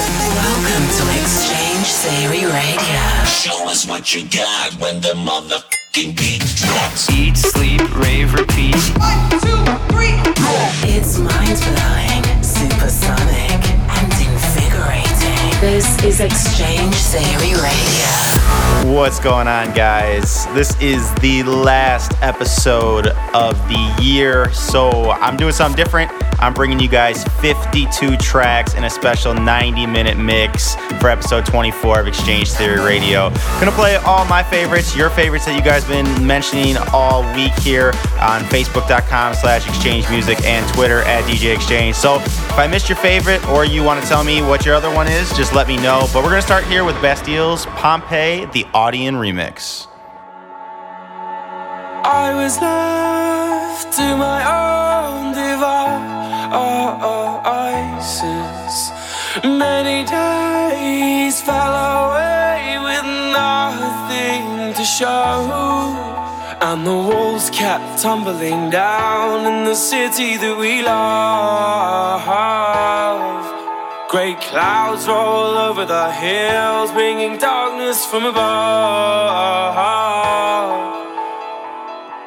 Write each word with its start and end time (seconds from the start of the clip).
Welcome 0.00 0.86
to 0.96 1.02
X-Change 1.20 1.86
Theory 1.86 2.44
Radio. 2.46 3.00
Show 3.26 3.68
us 3.68 3.86
what 3.86 4.14
you 4.14 4.26
got 4.30 4.72
when 4.80 5.02
the 5.02 5.12
motherfucking 5.12 6.16
beat 6.16 6.40
drops. 6.56 7.10
Eat, 7.10 7.36
sleep, 7.36 7.82
rave, 7.96 8.32
repeat. 8.32 8.76
One, 8.96 9.30
two, 9.30 9.60
three! 9.92 10.16
It's 10.88 11.18
mind-blowing, 11.18 12.24
supersonic, 12.42 13.60
and 13.92 14.10
invigorating. 14.24 15.60
This 15.60 16.02
is 16.02 16.22
X-Change 16.22 16.94
Theory 16.94 17.52
Radio. 17.60 18.96
What's 18.96 19.20
going 19.20 19.48
on, 19.48 19.74
guys? 19.74 20.46
This 20.54 20.74
is 20.80 21.12
the 21.16 21.42
last 21.42 22.14
episode 22.22 23.08
of 23.34 23.56
the 23.68 23.96
year, 24.02 24.52
so 24.52 25.10
I'm 25.10 25.36
doing 25.36 25.52
something 25.52 25.76
different. 25.76 26.10
I'm 26.40 26.54
bringing 26.54 26.80
you 26.80 26.88
guys 26.88 27.22
52 27.40 28.16
tracks 28.16 28.74
in 28.74 28.84
a 28.84 28.90
special 28.90 29.34
90 29.34 29.86
minute 29.86 30.16
mix 30.16 30.74
for 30.98 31.10
episode 31.10 31.44
24 31.44 32.00
of 32.00 32.06
X-Change 32.08 32.50
Theory 32.52 32.80
Radio. 32.80 33.28
Gonna 33.60 33.72
play 33.72 33.96
all 33.96 34.24
my 34.24 34.42
favorites, 34.42 34.96
your 34.96 35.10
favorites 35.10 35.44
that 35.44 35.54
you 35.54 35.62
guys 35.62 35.84
been 35.84 36.26
mentioning 36.26 36.76
all 36.92 37.22
week 37.34 37.52
here 37.60 37.88
on 38.20 38.40
Facebook.com 38.44 39.34
slash 39.34 39.68
Exchange 39.68 40.08
Music 40.08 40.42
and 40.44 40.66
Twitter 40.74 41.02
at 41.02 41.24
DJ 41.24 41.54
X-Change. 41.56 41.94
So 41.94 42.16
if 42.16 42.58
I 42.58 42.66
missed 42.66 42.88
your 42.88 42.96
favorite 42.96 43.46
or 43.48 43.66
you 43.66 43.82
want 43.82 44.02
to 44.02 44.08
tell 44.08 44.24
me 44.24 44.40
what 44.40 44.64
your 44.64 44.74
other 44.74 44.92
one 44.92 45.08
is, 45.08 45.30
just 45.36 45.52
let 45.52 45.68
me 45.68 45.76
know. 45.76 46.08
But 46.12 46.22
we're 46.24 46.30
gonna 46.30 46.42
start 46.42 46.64
here 46.64 46.84
with 46.84 47.00
Bastille's 47.02 47.66
Pompeii, 47.66 48.46
the 48.46 48.64
Audien 48.72 49.14
remix. 49.14 49.89
I 52.12 52.34
was 52.34 52.60
left 52.60 53.92
to 53.98 54.16
my 54.16 54.42
own 54.42 55.32
devices. 55.32 56.50
Oh, 56.52 56.98
oh, 57.06 57.40
Many 59.44 60.04
days 60.04 61.40
fell 61.40 61.74
away 62.02 62.78
with 62.82 63.04
nothing 63.30 64.74
to 64.74 64.84
show. 64.84 65.38
And 66.60 66.84
the 66.84 66.98
walls 67.08 67.48
kept 67.50 68.02
tumbling 68.02 68.70
down 68.70 69.46
in 69.46 69.64
the 69.64 69.76
city 69.76 70.36
that 70.36 70.56
we 70.58 70.82
love. 70.82 72.26
Great 74.10 74.40
clouds 74.40 75.06
roll 75.06 75.56
over 75.68 75.84
the 75.86 76.10
hills, 76.10 76.90
bringing 76.90 77.38
darkness 77.38 78.04
from 78.04 78.24
above. 78.24 79.70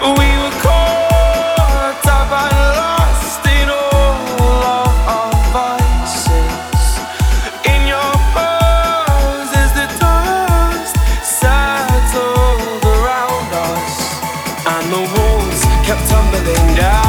We 0.00 0.14
were 0.14 0.50
caught 0.62 1.07
down 16.76 17.07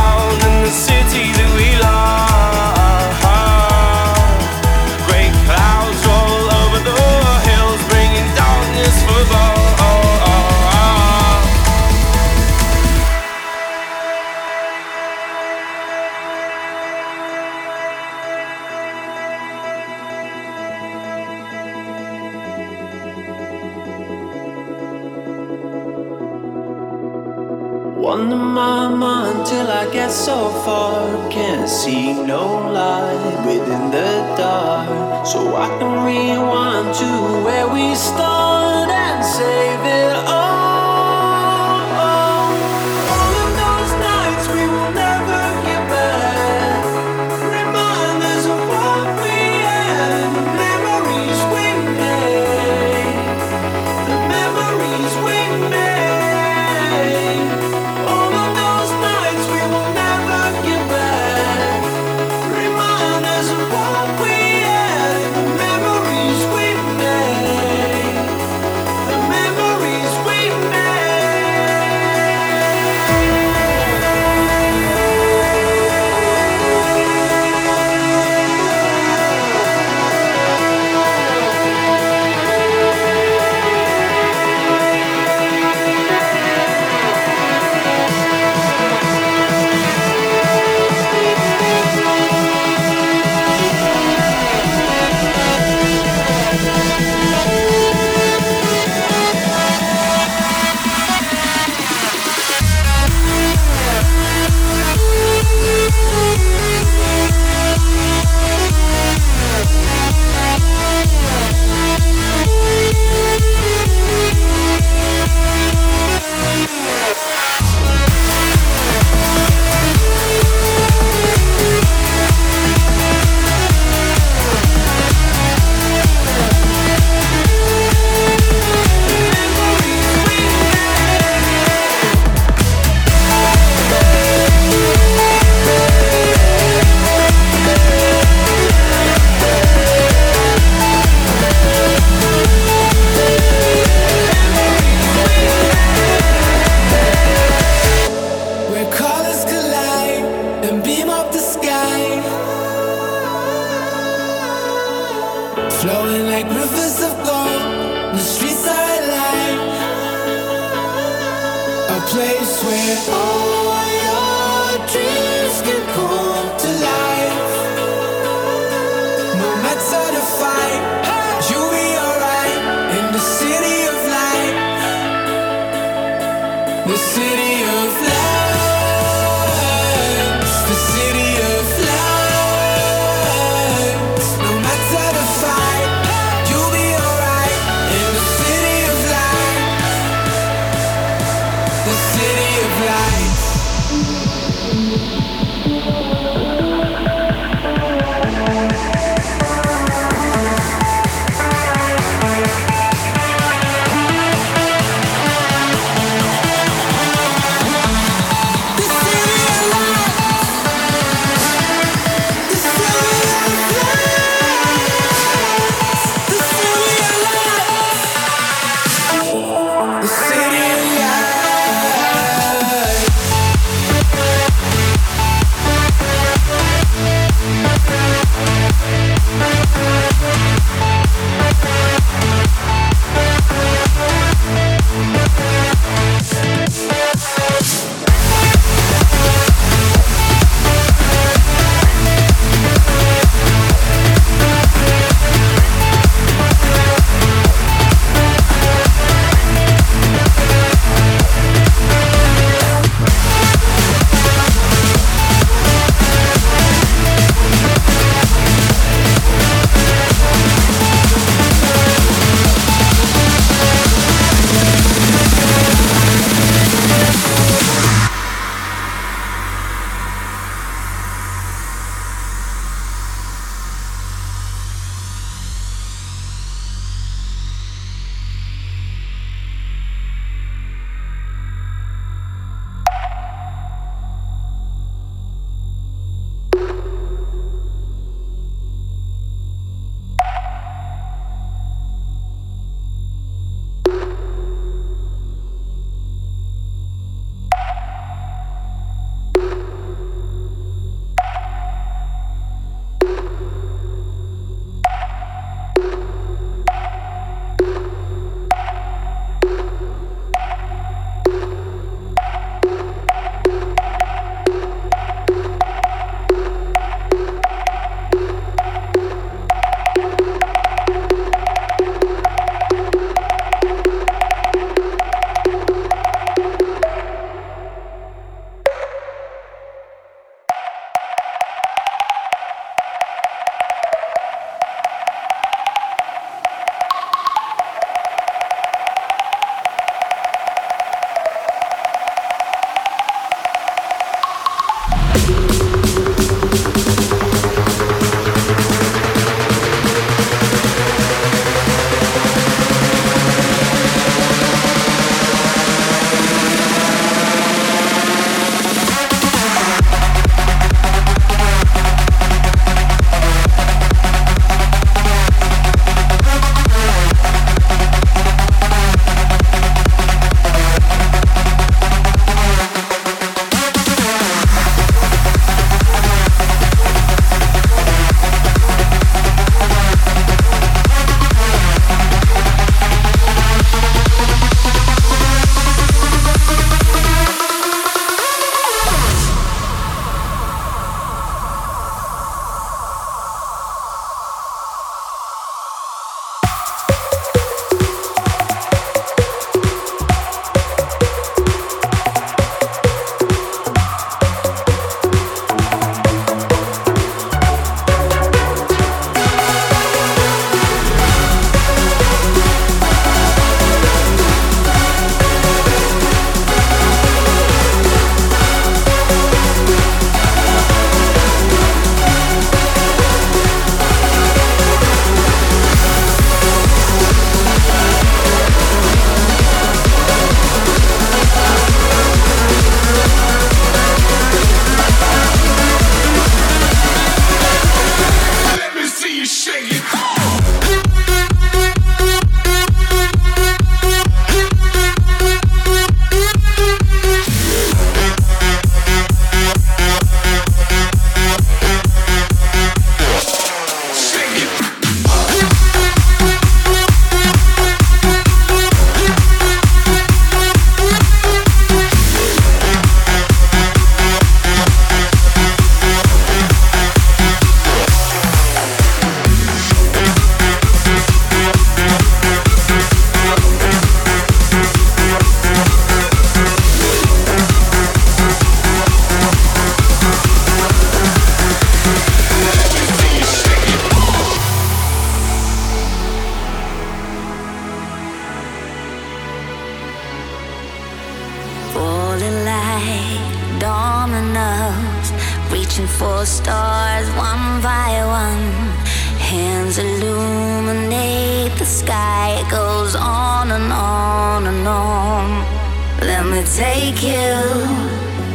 Take 506.45 507.03
you 507.03 507.35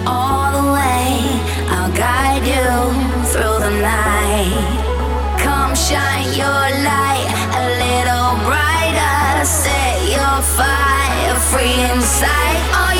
all 0.07 0.53
the 0.53 0.73
way. 0.73 1.25
I'll 1.71 1.91
guide 1.93 2.45
you 2.45 3.25
through 3.33 3.59
the 3.65 3.81
night. 3.81 5.39
Come 5.43 5.75
shine 5.75 6.29
your 6.37 6.65
light 6.85 7.29
a 7.57 7.65
little 7.85 8.37
brighter. 8.45 9.45
Set 9.47 10.03
your 10.11 10.43
fire 10.43 11.35
free 11.51 11.83
inside. 11.93 12.94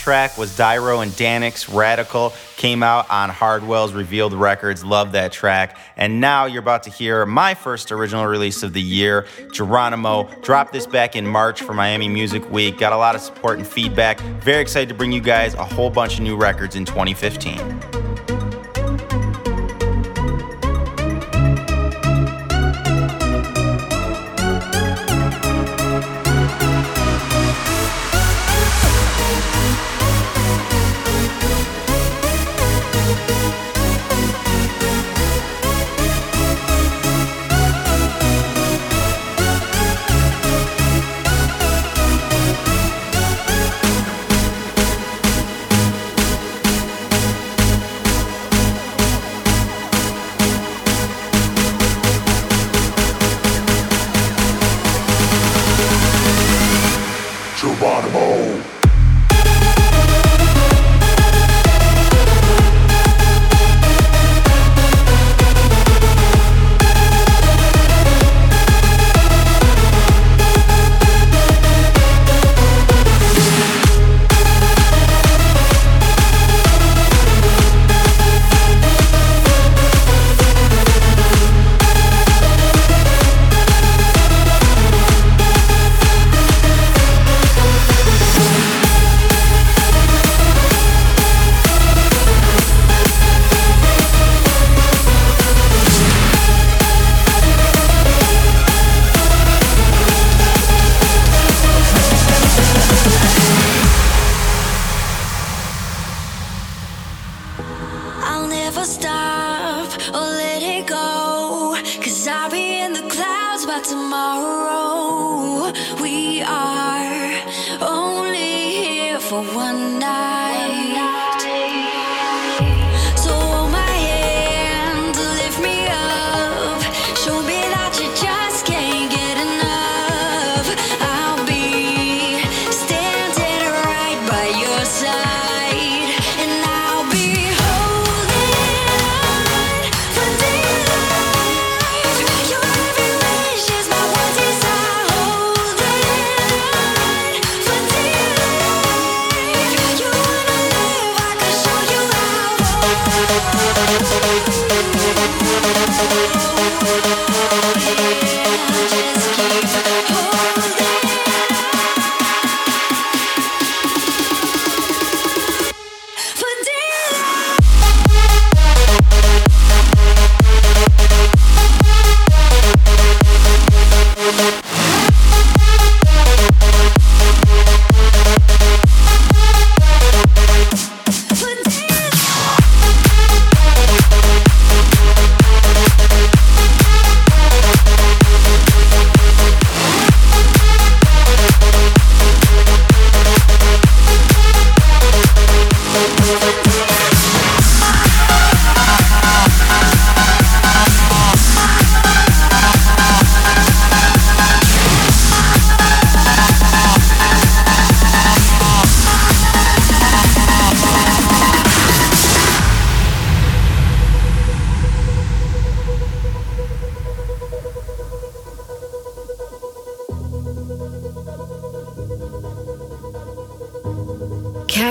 Track 0.00 0.38
was 0.38 0.56
Dyro 0.56 1.02
and 1.02 1.12
Dannic's 1.12 1.68
Radical. 1.68 2.32
Came 2.56 2.82
out 2.82 3.10
on 3.10 3.28
Hardwell's 3.28 3.92
Revealed 3.92 4.32
Records. 4.32 4.82
Love 4.82 5.12
that 5.12 5.30
track. 5.30 5.76
And 5.98 6.22
now 6.22 6.46
you're 6.46 6.62
about 6.62 6.84
to 6.84 6.90
hear 6.90 7.26
my 7.26 7.52
first 7.52 7.92
original 7.92 8.24
release 8.24 8.62
of 8.62 8.72
the 8.72 8.80
year, 8.80 9.26
Geronimo. 9.52 10.24
Dropped 10.40 10.72
this 10.72 10.86
back 10.86 11.16
in 11.16 11.26
March 11.26 11.60
for 11.60 11.74
Miami 11.74 12.08
Music 12.08 12.50
Week. 12.50 12.78
Got 12.78 12.94
a 12.94 12.96
lot 12.96 13.14
of 13.14 13.20
support 13.20 13.58
and 13.58 13.66
feedback. 13.68 14.18
Very 14.42 14.62
excited 14.62 14.88
to 14.88 14.94
bring 14.94 15.12
you 15.12 15.20
guys 15.20 15.52
a 15.52 15.64
whole 15.64 15.90
bunch 15.90 16.14
of 16.14 16.20
new 16.20 16.36
records 16.36 16.76
in 16.76 16.86
2015. 16.86 17.79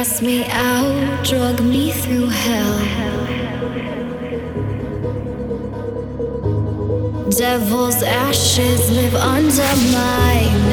cast 0.09 0.23
me 0.23 0.43
out, 0.45 1.23
drug 1.23 1.61
me 1.61 1.91
through 1.91 2.29
hell. 2.29 2.79
Devil's 7.29 8.01
ashes 8.01 8.89
live 8.89 9.13
under 9.13 9.71
my 9.93 10.68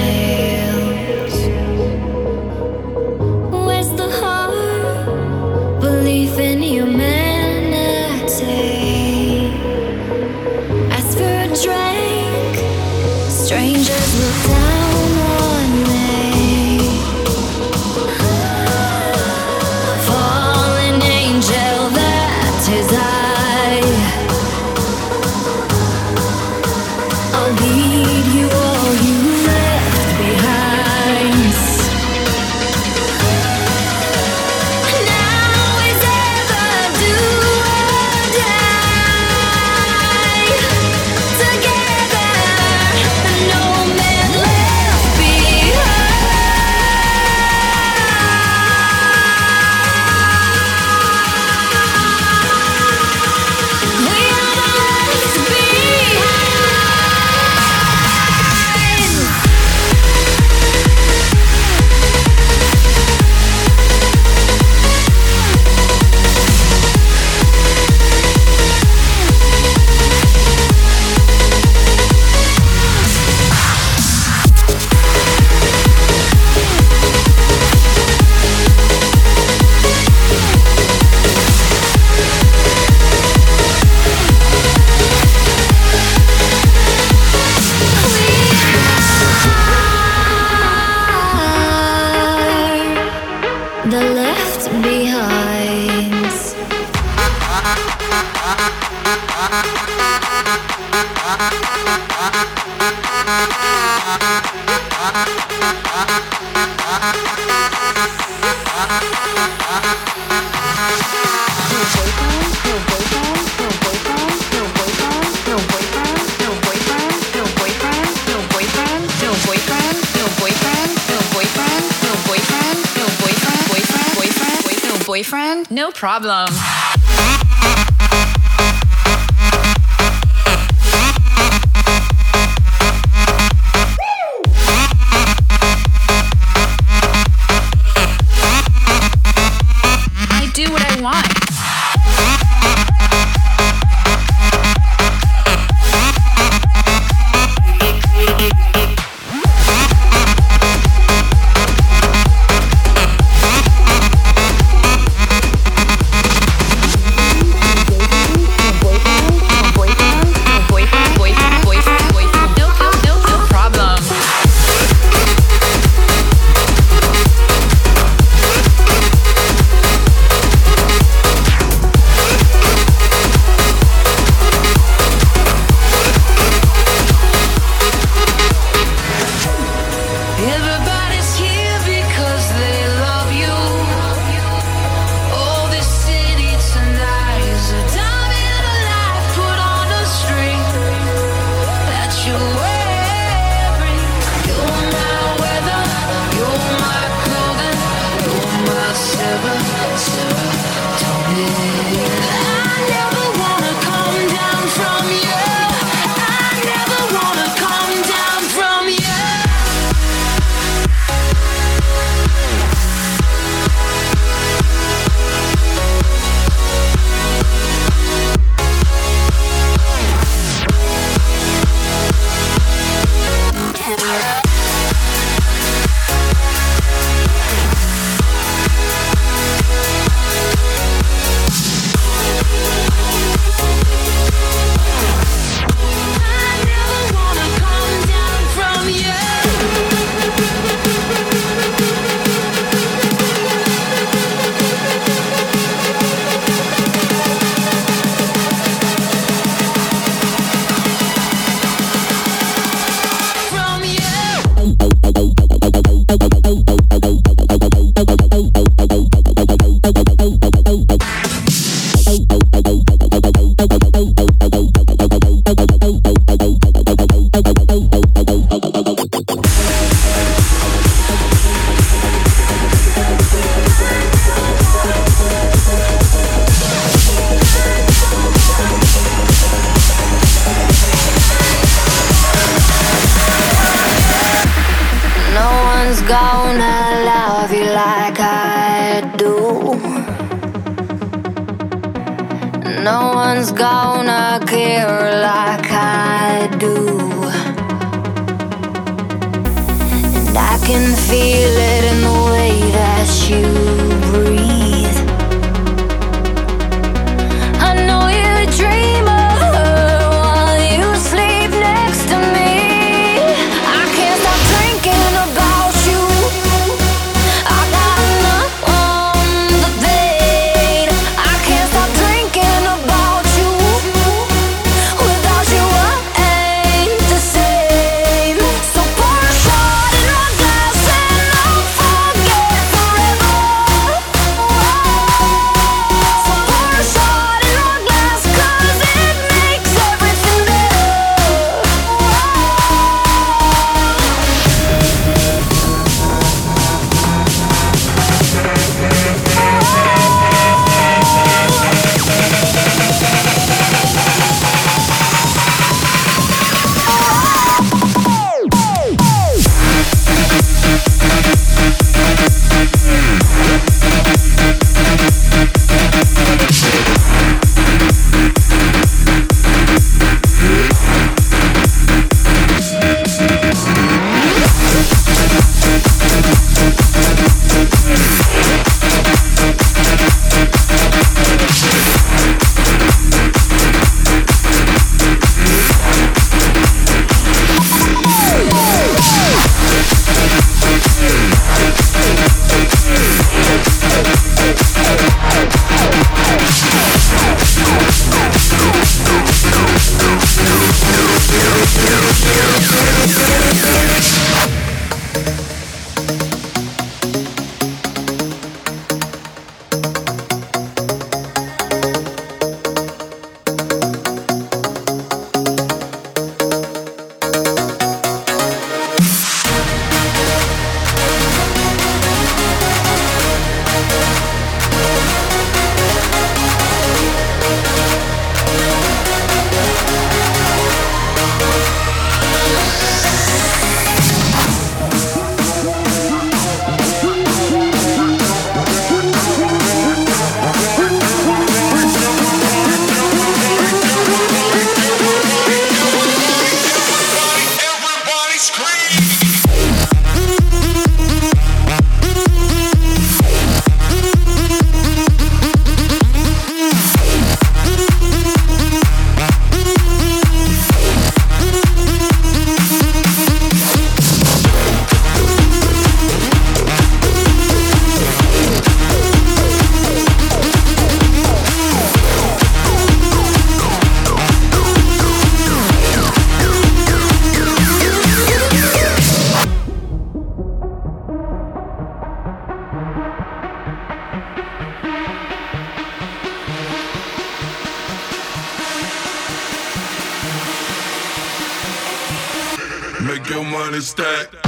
your 493.30 493.44
money 493.44 493.80
stack. 493.80 494.45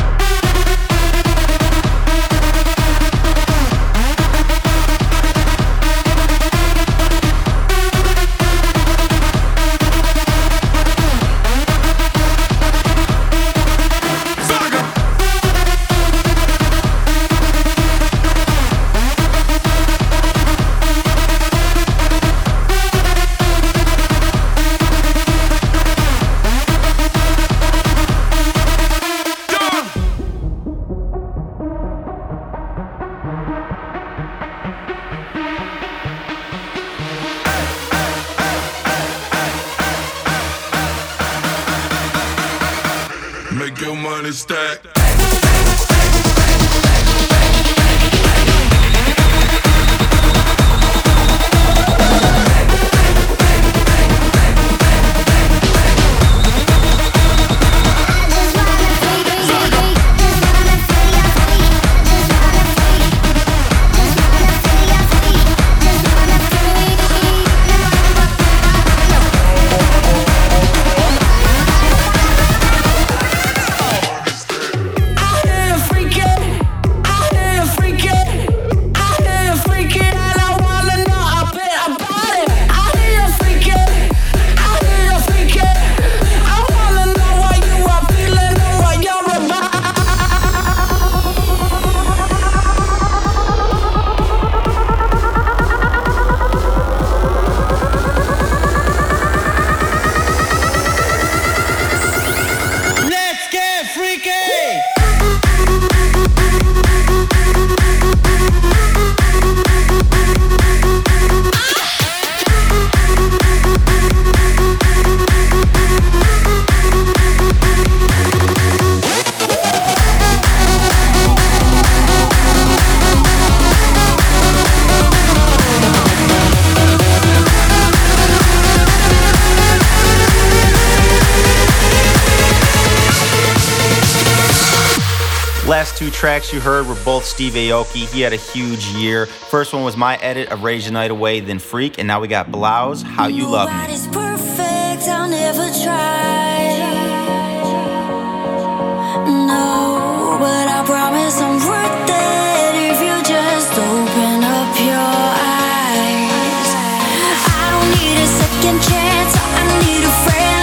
You 136.58 136.64
heard 136.64 136.88
were 136.88 136.98
both 137.04 137.24
Steve 137.24 137.52
Aoki. 137.52 138.12
He 138.12 138.20
had 138.20 138.32
a 138.32 138.36
huge 138.36 138.88
year. 138.88 139.26
First 139.26 139.72
one 139.72 139.84
was 139.84 139.96
my 139.96 140.16
edit 140.16 140.48
of 140.48 140.64
Rage 140.64 140.86
the 140.86 140.90
Night 140.90 141.12
Away, 141.12 141.38
then 141.38 141.60
Freak, 141.60 142.00
and 142.00 142.08
now 142.08 142.18
we 142.20 142.26
got 142.26 142.50
3LAU's, 142.50 143.00
How 143.02 143.28
You 143.28 143.48
Love 143.48 143.68
Me. 143.68 143.76
Perfect, 144.10 145.06
I'll 145.06 145.28
never 145.30 145.70
try. 145.84 146.74
No, 149.46 150.36
but 150.40 150.66
I 150.66 150.82
promise 150.84 151.40
I'm 151.40 151.62
worth 151.62 152.10
it 152.10 152.74
if 152.90 152.98
you 153.06 153.14
just 153.22 153.70
open 153.78 154.42
up 154.42 154.74
your 154.82 154.98
eyes. 155.38 156.74
I 157.54 157.70
don't 157.70 157.88
need 158.02 158.18
a 158.18 158.26
second 158.26 158.82
chance, 158.82 159.30
I 159.38 159.62
need 159.86 160.02
a 160.02 160.10
friend, 160.26 160.57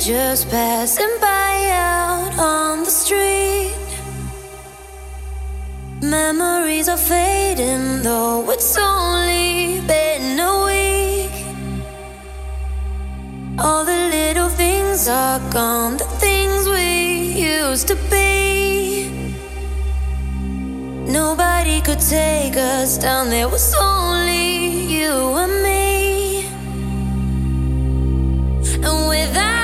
just 0.00 0.48
passing 0.48 1.10
by 1.20 1.70
out 1.72 2.38
on 2.38 2.84
the 2.84 2.90
street. 2.90 3.74
Memories 6.00 6.88
are 6.88 6.96
fading, 6.96 8.02
though 8.02 8.48
it's 8.50 8.76
only 8.78 9.80
been 9.86 10.38
a 10.38 10.64
week. 10.66 11.34
All 13.58 13.84
the 13.84 14.08
little 14.16 14.48
things 14.48 15.08
are 15.08 15.40
gone, 15.50 15.96
the 15.96 16.04
things 16.20 16.68
we 16.68 17.32
used 17.42 17.88
to 17.88 17.96
be. 18.08 19.34
Nobody 21.10 21.80
could 21.80 22.00
take 22.00 22.56
us 22.56 22.98
down, 22.98 23.30
there 23.30 23.48
was 23.48 23.74
only 23.74 24.94
you 24.96 25.12
and 25.42 25.62
me. 25.62 26.46
And 28.84 29.08
without 29.08 29.57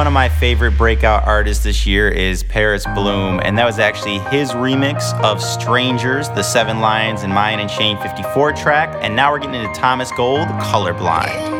One 0.00 0.06
of 0.06 0.14
my 0.14 0.30
favorite 0.30 0.78
breakout 0.78 1.26
artists 1.26 1.62
this 1.62 1.84
year 1.84 2.08
is 2.08 2.42
Paris 2.42 2.86
Blohm, 2.86 3.38
and 3.44 3.58
that 3.58 3.66
was 3.66 3.78
actually 3.78 4.18
his 4.30 4.52
remix 4.52 5.12
of 5.22 5.42
Strangers, 5.42 6.30
the 6.30 6.42
Seven 6.42 6.80
Lions 6.80 7.22
and 7.22 7.30
Myon 7.30 7.58
and 7.58 7.70
Shane 7.70 7.98
54 7.98 8.54
track. 8.54 8.98
And 9.02 9.14
now 9.14 9.30
we're 9.30 9.40
getting 9.40 9.62
into 9.62 9.78
Thomas 9.78 10.10
Gold, 10.12 10.48
Colorblind. 10.48 11.59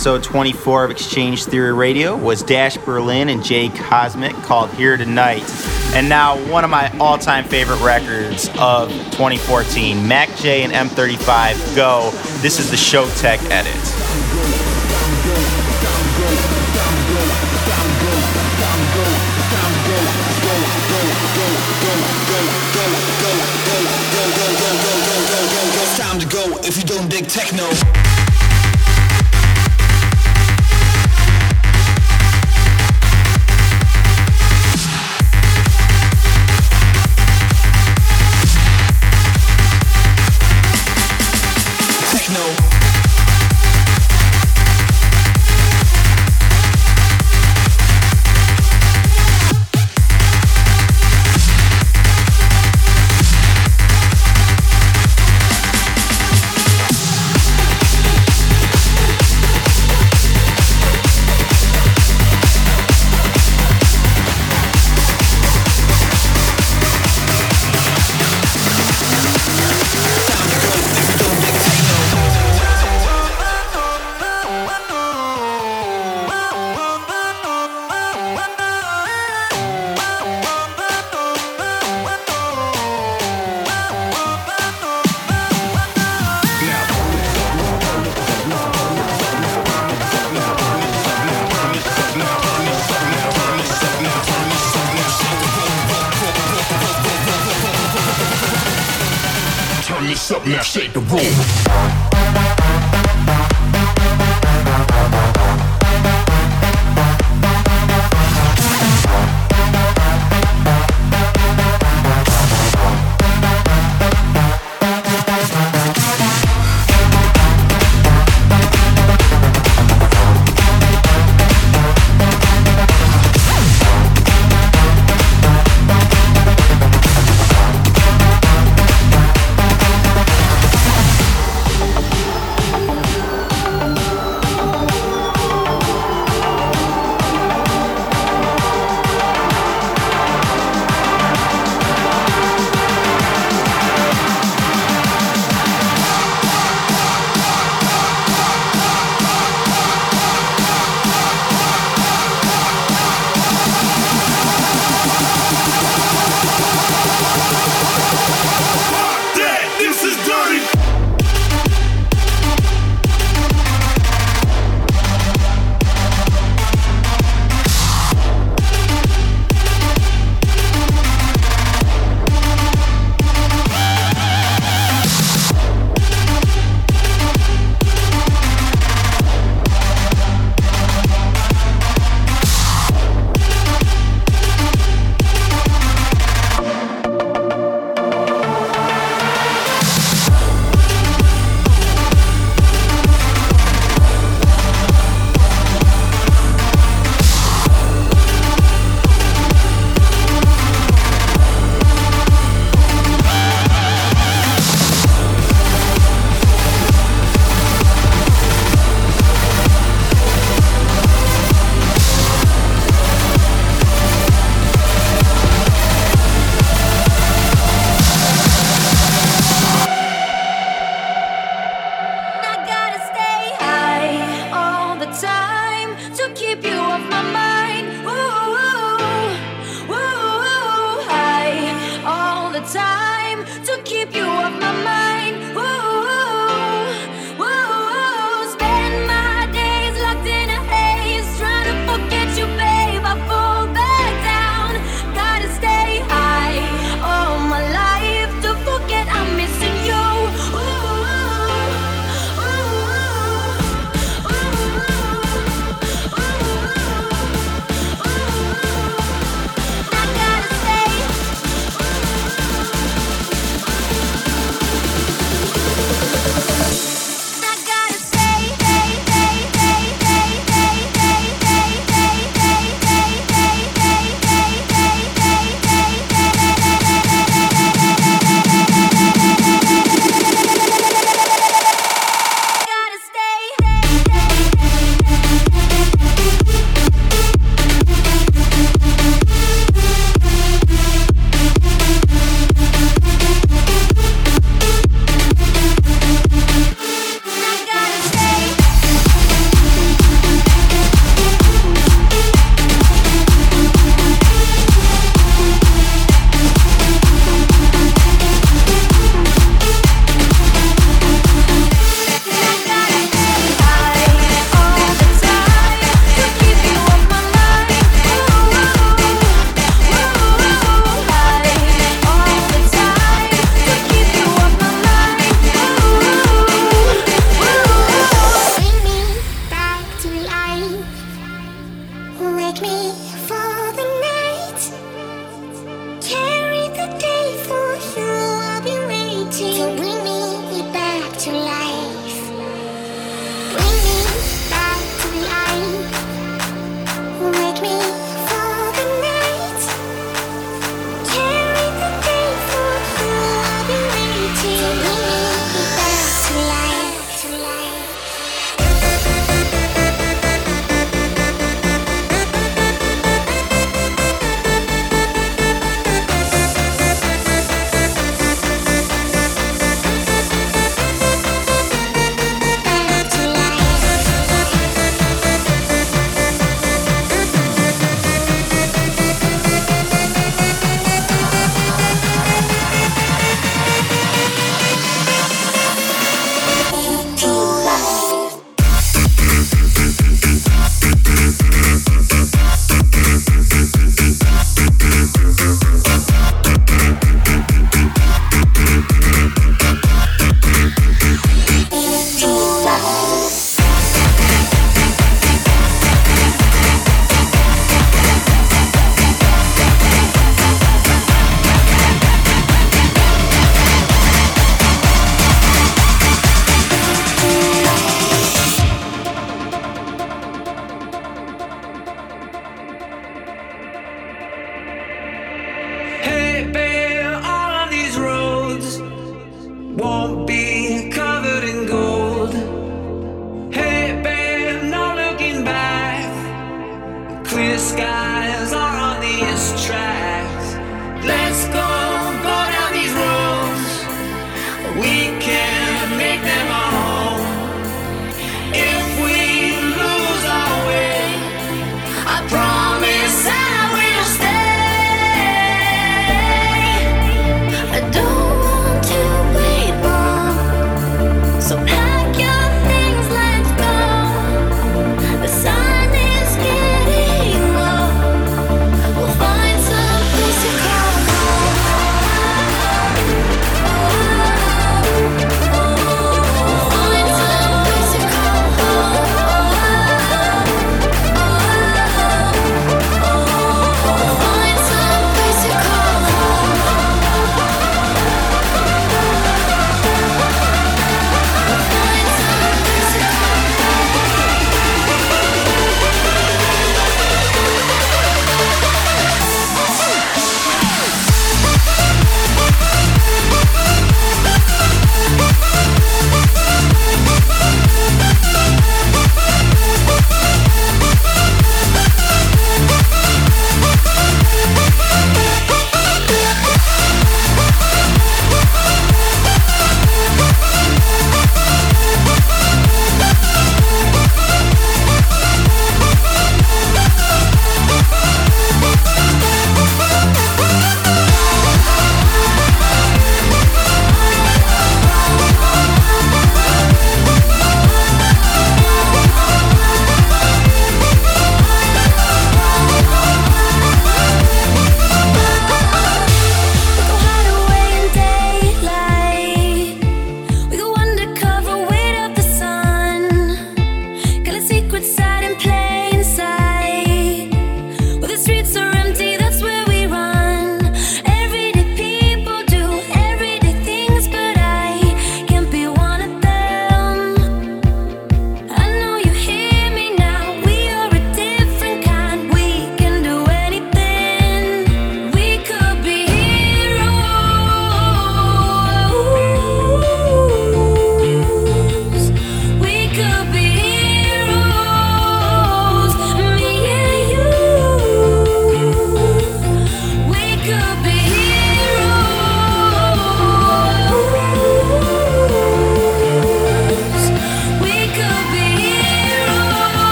episode 0.00 0.22
24 0.22 0.84
of 0.84 0.90
X-Change 0.92 1.44
Theory 1.44 1.74
Radio 1.74 2.16
was 2.16 2.42
Dash 2.42 2.78
Berlin 2.78 3.28
and 3.28 3.42
Jaycosmic 3.42 4.32
called 4.44 4.70
Here 4.70 4.96
Tonight. 4.96 5.44
And 5.94 6.08
now, 6.08 6.38
one 6.50 6.64
of 6.64 6.70
my 6.70 6.90
all 6.98 7.18
time 7.18 7.44
favorite 7.44 7.82
records 7.82 8.48
of 8.58 8.88
2014 9.10 9.98
MAKJ 9.98 10.64
and 10.64 10.72
M35 10.72 11.76
Go. 11.76 12.12
This 12.40 12.58
is 12.58 12.70
the 12.70 12.76
Showtek 12.76 13.50
edit. 13.50 14.19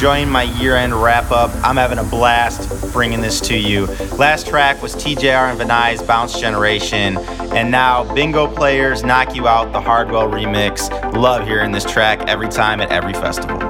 enjoying 0.00 0.30
my 0.30 0.44
year 0.44 0.76
end 0.76 0.94
wrap 0.94 1.30
up. 1.30 1.50
I'm 1.62 1.76
having 1.76 1.98
a 1.98 2.04
blast 2.04 2.90
bringing 2.90 3.20
this 3.20 3.38
to 3.42 3.54
you. 3.54 3.84
Last 4.16 4.46
track 4.46 4.80
was 4.80 4.94
TJR 4.94 5.50
and 5.50 5.60
VINAI's 5.60 6.02
Bounce 6.02 6.40
Generation, 6.40 7.18
and 7.54 7.70
now 7.70 8.10
Bingo 8.14 8.46
Players 8.46 9.04
Knock 9.04 9.34
You 9.34 9.46
Out, 9.46 9.74
the 9.74 9.80
Hardwell 9.82 10.30
remix. 10.30 10.88
Love 11.12 11.46
hearing 11.46 11.70
this 11.70 11.84
track 11.84 12.26
every 12.30 12.48
time 12.48 12.80
at 12.80 12.90
every 12.90 13.12
festival. 13.12 13.69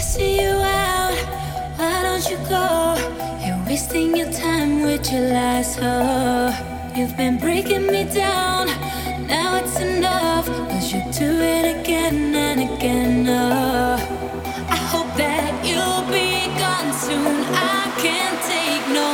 see 0.00 0.40
you 0.42 0.50
out. 0.50 1.14
Why 1.76 2.02
don't 2.02 2.28
you 2.30 2.36
go? 2.48 2.94
You're 3.44 3.62
wasting 3.66 4.16
your 4.16 4.30
time 4.32 4.82
with 4.82 5.10
your 5.12 5.28
lies. 5.32 5.78
Oh, 5.80 6.50
you've 6.96 7.16
been 7.16 7.38
breaking 7.38 7.86
me 7.86 8.04
down. 8.04 8.66
Now 9.26 9.56
it's 9.56 9.78
enough. 9.80 10.46
Cause 10.46 10.92
you 10.92 11.00
do 11.12 11.30
it 11.40 11.80
again 11.80 12.34
and 12.34 12.60
again. 12.70 13.26
Oh, 13.28 13.96
I 14.68 14.76
hope 14.92 15.14
that 15.16 15.52
you'll 15.64 16.06
be 16.10 16.48
gone 16.58 16.92
soon. 16.92 17.44
I 17.54 17.92
can't 18.04 18.38
take 18.52 18.84
no 18.92 19.13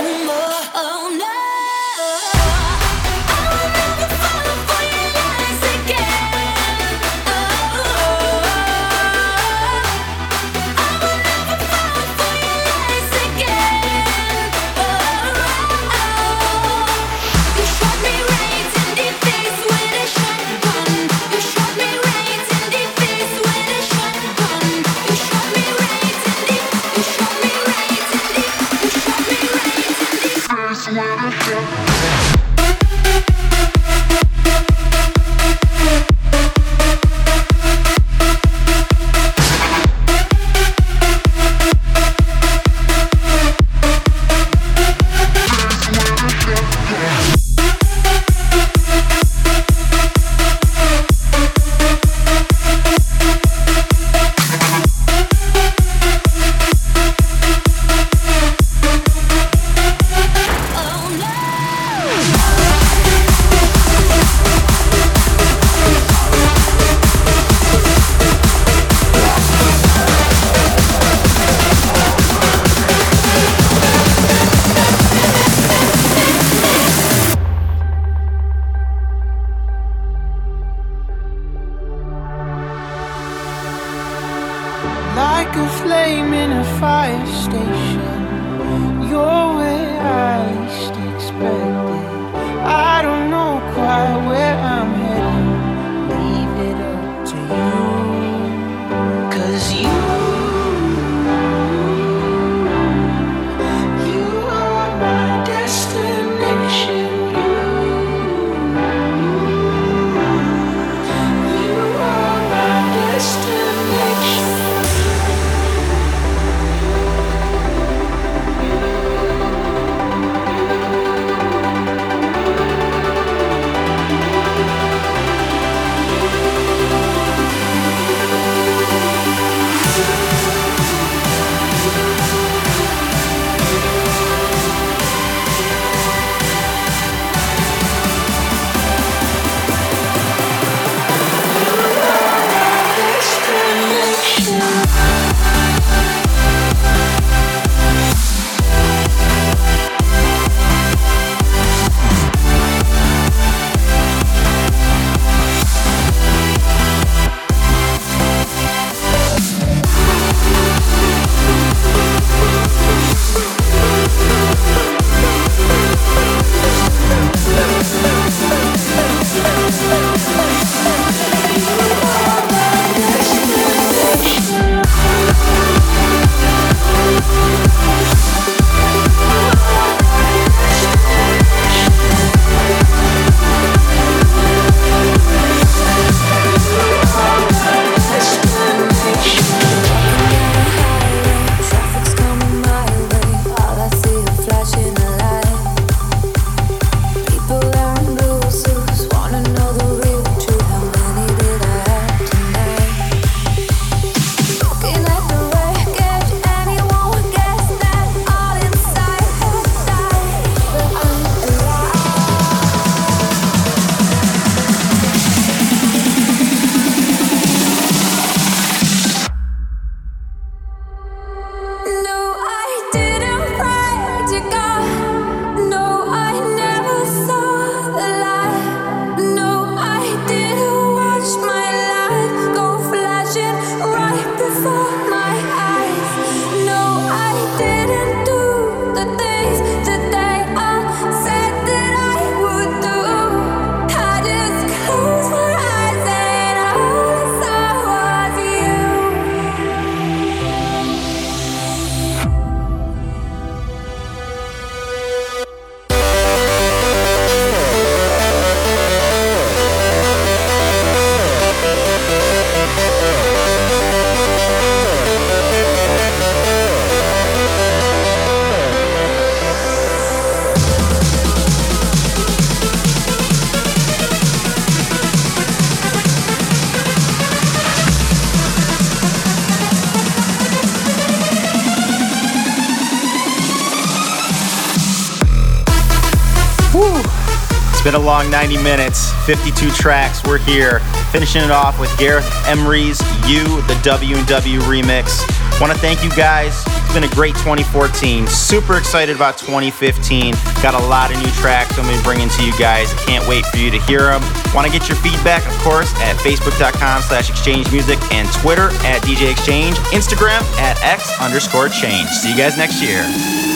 long 288.23 288.31
90 288.31 288.63
minutes, 288.63 289.13
52 289.25 289.71
tracks. 289.71 290.23
We're 290.25 290.39
here, 290.39 290.81
finishing 291.11 291.43
it 291.43 291.51
off 291.51 291.79
with 291.81 291.97
Gareth 291.99 292.29
Emery's 292.47 293.01
"You," 293.27 293.63
the 293.63 293.79
W 293.83 294.17
and 294.17 294.27
W 294.27 294.61
remix. 294.61 295.25
Want 295.61 295.73
to 295.73 295.79
thank 295.79 296.03
you 296.03 296.11
guys. 296.11 296.63
It's 296.67 296.95
been 296.95 297.05
a 297.05 297.15
great 297.15 297.35
2014. 297.37 298.27
Super 298.27 298.79
excited 298.79 299.15
about 299.15 299.39
2015. 299.39 300.35
Got 300.63 300.75
a 300.75 300.87
lot 300.87 301.13
of 301.13 301.23
new 301.23 301.31
tracks 301.33 301.79
I'm 301.79 301.85
going 301.85 301.97
to 301.97 302.01
be 302.01 302.05
bringing 302.05 302.29
to 302.29 302.45
you 302.45 302.57
guys. 302.59 302.93
Can't 303.05 303.27
wait 303.29 303.47
for 303.47 303.59
you 303.59 303.71
to 303.71 303.81
hear 303.83 304.01
them. 304.01 304.23
Want 304.55 304.67
to 304.67 304.73
get 304.73 304.89
your 304.89 304.97
feedback, 304.99 305.47
of 305.47 305.57
course, 305.59 305.93
at 306.01 306.17
facebook.com 306.17 307.03
slash 307.03 307.31
exchange 307.31 307.71
music 307.73 307.99
and 308.13 308.29
Twitter 308.33 308.69
at 308.85 309.03
DJ 309.03 309.31
X-Change, 309.33 309.77
Instagram 309.93 310.41
at 310.59 310.83
X 310.83 311.11
underscore 311.21 311.69
change. 311.69 312.09
See 312.11 312.31
you 312.31 312.37
guys 312.37 312.57
next 312.57 312.83
year. 312.83 313.50